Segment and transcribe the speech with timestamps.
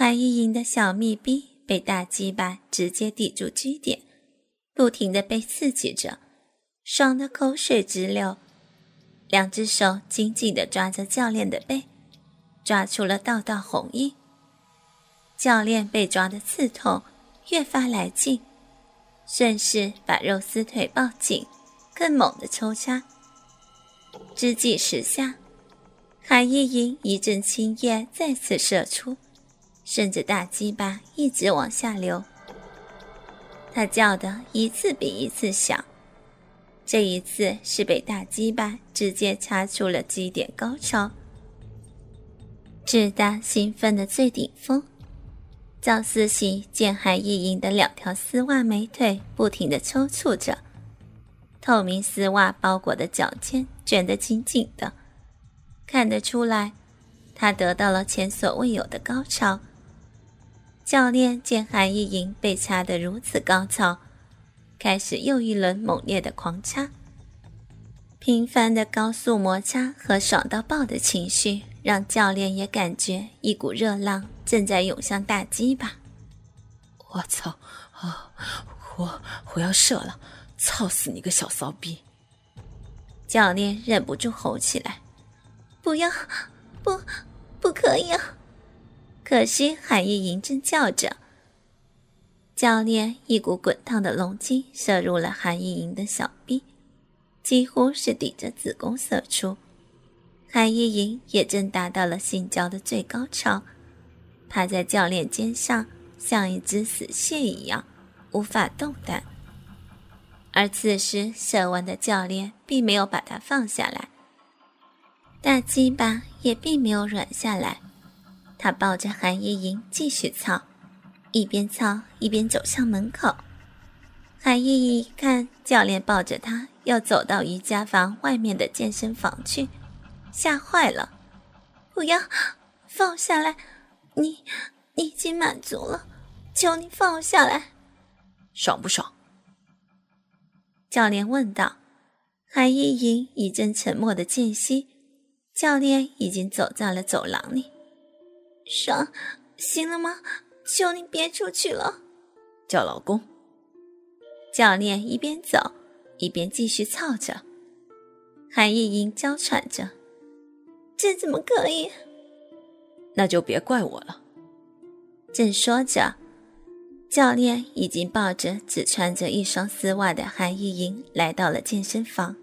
[0.00, 4.00] 韩意莹的小蜜逼被大鸡巴直接抵住居点，
[4.72, 6.20] 不停的被刺激着，
[6.84, 8.36] 爽的口水直流。
[9.26, 11.82] 两只手紧紧的抓着教练的背，
[12.62, 14.14] 抓出了道道红印。
[15.36, 17.02] 教练被抓的刺痛
[17.48, 18.40] 越发来劲，
[19.26, 21.44] 顺势把肉丝腿抱紧，
[21.92, 23.02] 更猛的抽插。
[24.36, 25.34] 之际时下，
[26.22, 29.16] 韩意莹一阵青液再次射出，
[29.90, 32.22] 顺着大鸡巴一直往下流。
[33.72, 35.82] 他叫的一次比一次响。
[36.84, 41.10] 这一次是被大鸡巴直接插出了基点高潮，
[42.84, 44.82] 志大兴奋的最顶峰。
[45.80, 50.58] 赵思喜见韩意莹的两条丝袜美腿不停的抽搐着，
[51.62, 54.92] 透明丝袜包裹的脚尖卷得紧紧的，
[55.86, 56.72] 看得出来，
[57.34, 59.58] 他得到了前所未有的高潮。
[60.88, 63.98] 教练见韩意莹被掐得如此高潮。
[64.78, 66.88] 开始又一轮猛烈的狂插，
[68.18, 75.92] 频繁的高速摩擦和爽到爆的情绪，让教练也感觉一股热浪正在涌向大鸡巴。
[77.10, 77.58] 我操！
[77.92, 78.32] 啊，
[78.96, 79.20] 我
[79.52, 80.18] 我要射了！
[80.56, 81.98] 操死你个小骚逼！
[83.26, 85.02] 教练忍不住吼起来
[85.84, 86.10] ：“不要，
[86.82, 86.98] 不，
[87.60, 88.36] 不可以啊！”
[89.28, 91.18] 可惜韩玉莹正叫着。
[92.56, 96.62] 教练一股滚烫的龙精射入了韩依莹的小臂，
[97.42, 99.58] 几乎是抵着子宫射出。
[100.50, 103.62] 韩依莹也正达到了性交的最高潮，
[104.48, 105.84] 趴在教练肩上，
[106.18, 107.84] 像一只死蟹一样，
[108.32, 109.22] 无法动弹。
[110.52, 114.08] 而此时射完的教练并没有把他放下来，
[115.42, 117.82] 大鸡巴也并没有软下来，
[118.58, 120.62] 他抱着韩依莹继续操。
[121.32, 123.36] 一边操一边走向门口，
[124.40, 129.68] 韩依依一看教练抱着她要走到瑜伽房外面的健身房去，
[130.32, 131.10] 吓坏了！
[131.92, 132.18] 不要
[132.86, 133.56] 放下来，
[134.14, 134.42] 你
[134.94, 136.06] 你已经满足了，
[136.54, 137.72] 求你放下来，
[138.54, 139.12] 爽不爽？
[140.88, 141.76] 教练问道。
[142.50, 144.88] 韩依莹一阵沉默的间隙，
[145.54, 147.70] 教练已经走在了走廊里。
[148.68, 149.08] 爽，
[149.56, 150.20] 行了吗？
[150.66, 152.02] 求你别出去了，
[152.68, 153.20] 叫老公。
[154.52, 155.72] 教练一边走
[156.18, 157.42] 一边继续操着，
[158.50, 159.90] 韩意莹娇喘着
[160.96, 161.90] ：“这怎么可以？”
[163.14, 164.20] 那就别怪我了。
[165.32, 166.16] 正说着，
[167.08, 172.36] 教练已经抱着只穿着一双丝袜的韩意莹来到了健身房，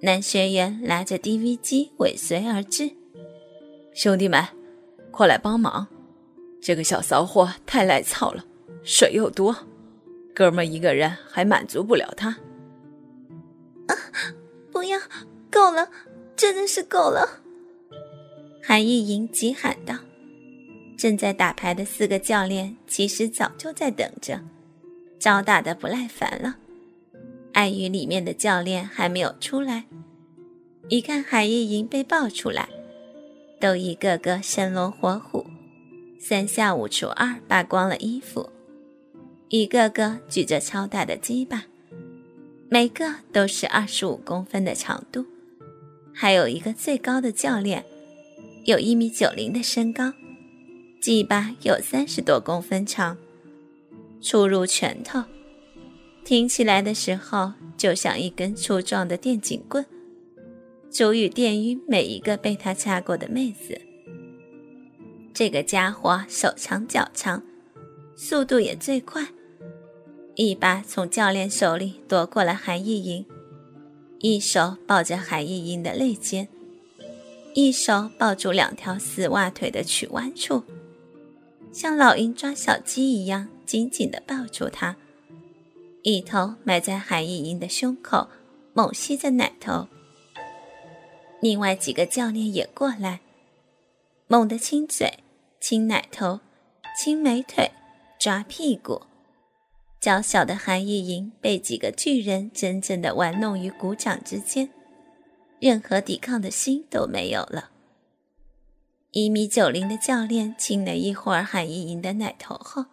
[0.00, 2.90] 男学员拿着 DV 机尾随而至。
[3.94, 4.44] 兄弟们，
[5.16, 5.86] 过来帮忙！
[6.60, 8.44] 这个小骚货太赖操了，
[8.82, 9.56] 水又多，
[10.34, 12.28] 哥们一个人还满足不了他。
[13.88, 13.96] 啊！
[14.70, 14.98] 不要，
[15.50, 15.88] 够了，
[16.36, 17.40] 真的是够了！
[18.62, 19.96] 韩意莹急喊道。
[20.98, 24.38] 正在打牌的四个教练其实早就在等着，
[25.18, 26.56] 招打的不耐烦了。
[27.54, 29.86] 碍于里面的教练还没有出来，
[30.90, 32.68] 一看韩意莹被抱出来，
[33.60, 35.46] 都一个个生龙活虎。
[36.18, 38.50] 三下五除二扒光了衣服，
[39.48, 41.66] 一个个举着超大的鸡巴，
[42.68, 45.24] 每个都是二十五公分的长度，
[46.12, 47.84] 还有一个最高的教练，
[48.64, 50.12] 有一米九零的身高，
[51.00, 53.16] 鸡巴有三十多公分长，
[54.20, 55.22] 粗如拳头，
[56.24, 59.86] 挺起来的时候就像一根粗壮的电警棍，
[60.96, 63.78] 足以电晕每一个被他掐过的妹子。
[65.34, 67.42] 这个家伙手长脚长，
[68.16, 69.26] 速度也最快，
[70.36, 73.26] 一把从教练手里夺过了韩意莹，
[74.20, 76.48] 一手抱着韩意莹的肋间，
[77.52, 80.62] 一手抱住两条丝袜腿的曲弯处，
[81.72, 84.96] 像老鹰抓小鸡一样紧紧地抱住她，
[86.00, 88.28] 一头埋在韩意莹的胸口，
[88.72, 89.88] 猛吸着奶头。
[91.40, 93.20] 另外几个教练也过来，
[94.26, 95.20] 猛地亲嘴。
[95.58, 96.40] 亲奶头，
[96.96, 97.72] 亲美腿，
[98.20, 99.02] 抓屁股，
[99.98, 104.68] 娇小的韩意莹被几个巨人真正的玩弄于股掌之间，
[105.58, 107.70] 任何抵抗的心都没有了。
[109.10, 112.84] 一米九零的教练亲了一会儿韩意莹的奶头后，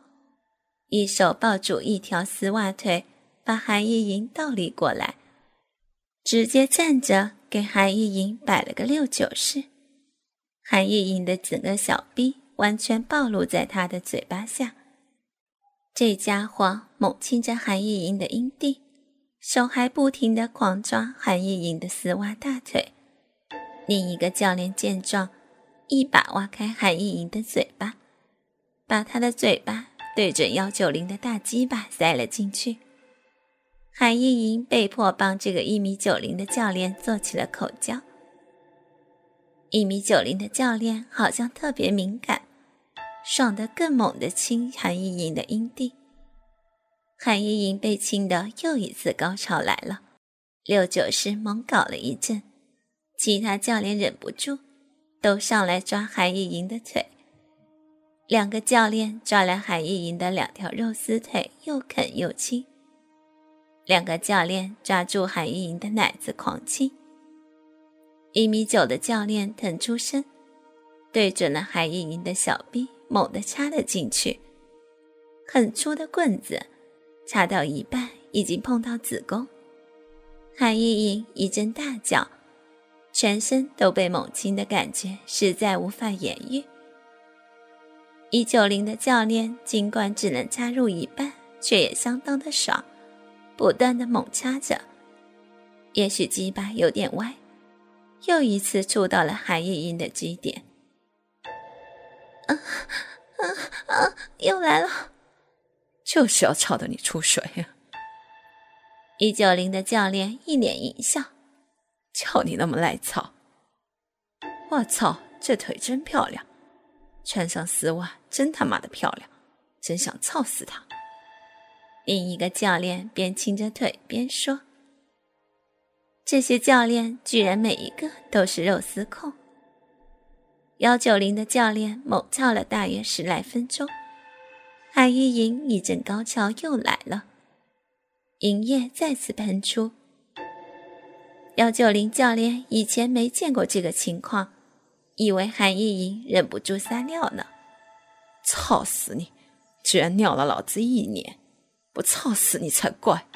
[0.88, 3.06] 一手抱住一条丝袜腿，
[3.44, 5.16] 把韩意莹倒立过来，
[6.24, 9.66] 直接站着给韩意莹摆了个六九式。
[10.64, 12.44] 韩意莹的整个小臂。
[12.58, 14.75] 完全暴露在他的嘴巴下。
[15.94, 18.81] 这家伙猛亲着韩意莹的阴蒂，
[19.40, 22.92] 手还不停地狂抓韩意莹的丝袜大腿。
[23.88, 25.30] 另一个教练见状，
[25.88, 27.96] 一把挖开韩意莹的嘴巴，
[28.88, 32.78] 把她的嘴巴对准幺九零的大鸡巴塞了进去。
[33.95, 38.01] 韩意莹被迫帮这个一米九零的教练做起了口交。
[39.69, 42.42] 一米九零的教练好像特别敏感。
[43.25, 45.94] 爽得更猛的亲韩依莹的阴蒂，
[47.18, 50.01] 韩依莹被亲的又一次高潮来了，
[50.66, 52.44] 六九师猛搞了一阵，
[53.18, 54.60] 其他教练忍不住，
[55.22, 57.06] 都上来抓韩依莹的腿。
[58.28, 62.66] 两个教练抓来韩依莹的两条肉丝腿，又啃又亲。
[63.85, 66.91] 两个教练抓住韩依莹的奶子狂亲。
[68.31, 70.25] 一米九的教练腾出身，
[71.12, 72.88] 对准了韩依莹的小臂。
[73.09, 74.39] 猛地插了进去，
[75.47, 76.65] 很粗的棍子，
[77.27, 79.47] 插到一半已经碰到子宫。
[80.57, 82.27] 韩依莹一阵大叫，
[83.12, 86.63] 全身都被猛亲的感觉实在无法言喻。
[88.31, 92.83] 一九零的教练尽管只能插入一半，却也相当的爽，
[93.55, 94.81] 不断的猛掐着。
[95.94, 97.35] 也许鸡巴有点歪，
[98.25, 100.63] 又一次触到了韩依莹的基点。
[102.47, 103.44] 啊啊
[103.88, 104.15] 啊！
[104.39, 105.11] 又来了，
[106.03, 107.69] 就是要操得你出水呀！
[109.19, 111.21] 一九零的教练一脸淫笑，
[112.11, 113.33] 叫你那么赖操！
[114.71, 116.45] 我操，这腿真漂亮，
[117.23, 119.29] 穿上丝袜真他妈的漂亮，
[119.79, 120.83] 真想操死他！
[122.05, 124.61] 另一个教练边亲着腿边说
[126.25, 129.33] ：“这些教练居然每一个都是肉丝控。”
[130.79, 133.88] 幺九零的教练猛跳了大约十来分钟，
[134.91, 137.23] 韩依莹一阵高潮又来了，
[138.39, 139.91] 银液再次喷出。
[141.55, 144.51] 幺九零教练以前没见过这个情况，
[145.15, 147.45] 以为韩依莹忍不住撒尿呢。
[148.44, 149.31] 操死你！
[149.83, 151.38] 居然尿了老子一年，
[151.94, 153.28] 不操死你才怪！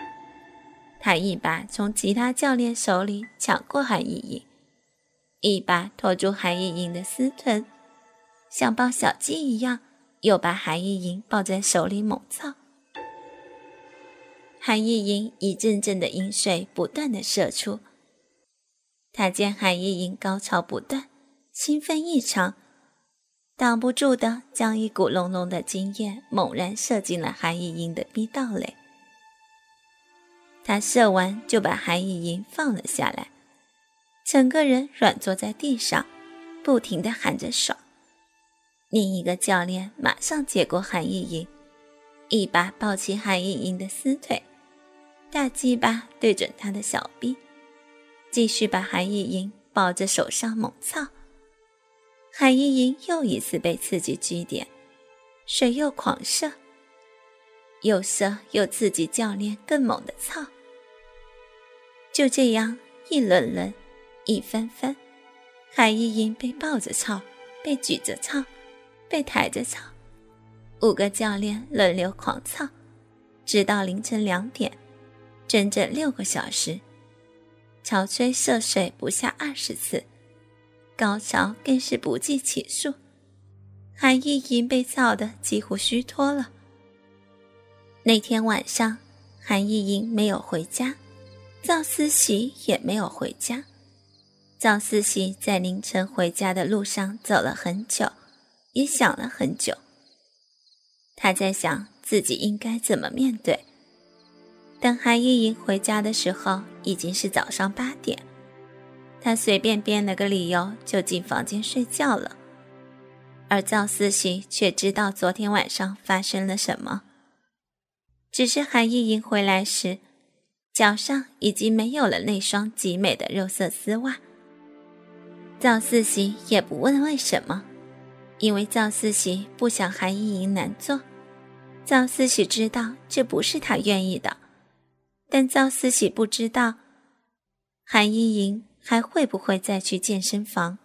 [1.00, 4.44] 他一把从其他教练手里抢过韩依莹。
[5.42, 7.64] 一把拖住韩依莹的丝臀，
[8.50, 9.80] 像抱小鸡一样，
[10.22, 12.56] 又把韩依莹抱在手里猛操。
[14.60, 17.80] 韩依莹一阵阵的阴水不断的射出，
[19.14, 21.08] 他见韩依莹高潮不断，
[21.54, 22.56] 兴奋异常，
[23.58, 28.76] 挡不住的将一股浓浓的精液猛然射进了韩依莹的逼道里。
[30.64, 33.30] 他射完就把韩依莹放了下来。
[34.24, 36.06] 整个人软坐在地上，
[36.64, 37.76] 不停地喊着爽。
[38.90, 41.48] 另一个教练马上接过韩意莹，
[42.30, 44.44] 一把抱起韩意莹的丝腿，
[45.32, 47.36] 大鸡巴对准她的小臂，
[48.30, 51.08] 继续把韩意莹抱着手上猛操。
[52.40, 54.68] 海意莹又一次被刺激居点，
[55.48, 56.52] 水又狂射，
[57.82, 60.46] 又射又刺激教练更猛的操。
[62.14, 62.78] 就这样
[63.10, 63.74] 一轮轮。
[64.26, 64.96] 一分分，
[65.72, 67.20] 海依莹被抱着操，
[67.64, 68.46] 被举着操，
[69.10, 69.82] 被抬着操，
[70.82, 72.70] 五个教练轮流狂操，
[73.48, 74.72] 直到凌晨两点，
[75.48, 76.80] 整整六个小时，
[77.84, 80.04] 潮吹涉水不下二十次，
[80.98, 82.94] 高潮更是不计其数。
[83.96, 86.50] 韩依莹被造得几乎虚脱了。
[88.04, 88.98] 那天晚上，
[89.40, 90.96] 韩依莹没有回家，
[91.62, 93.66] 赵思琪也没有回家。
[94.58, 98.12] 赵思琪在凌晨回家的路上走了很久，
[98.74, 99.78] 也想了很久。
[101.16, 103.60] 他在想自己应该怎么面对。
[104.80, 108.18] 等韩依莹回家的时候，已经是早上八点。
[109.28, 112.38] 他随便编了个理由就进房间睡觉了，
[113.50, 117.02] 而赵思琪却知道昨天晚上发生了什么。
[118.32, 119.98] 只是韩依莹回来时，
[120.72, 124.20] 脚上已经没有了那双极美的肉色丝袜。
[125.60, 127.66] 赵思琪也不问为什么，
[128.40, 131.02] 因为赵思琪不想韩依莹难做。
[131.84, 134.38] 赵思琪知道这不是他愿意的，
[135.30, 136.76] 但赵思琪不知道
[137.84, 140.78] 韩依莹还会不会再去健身房。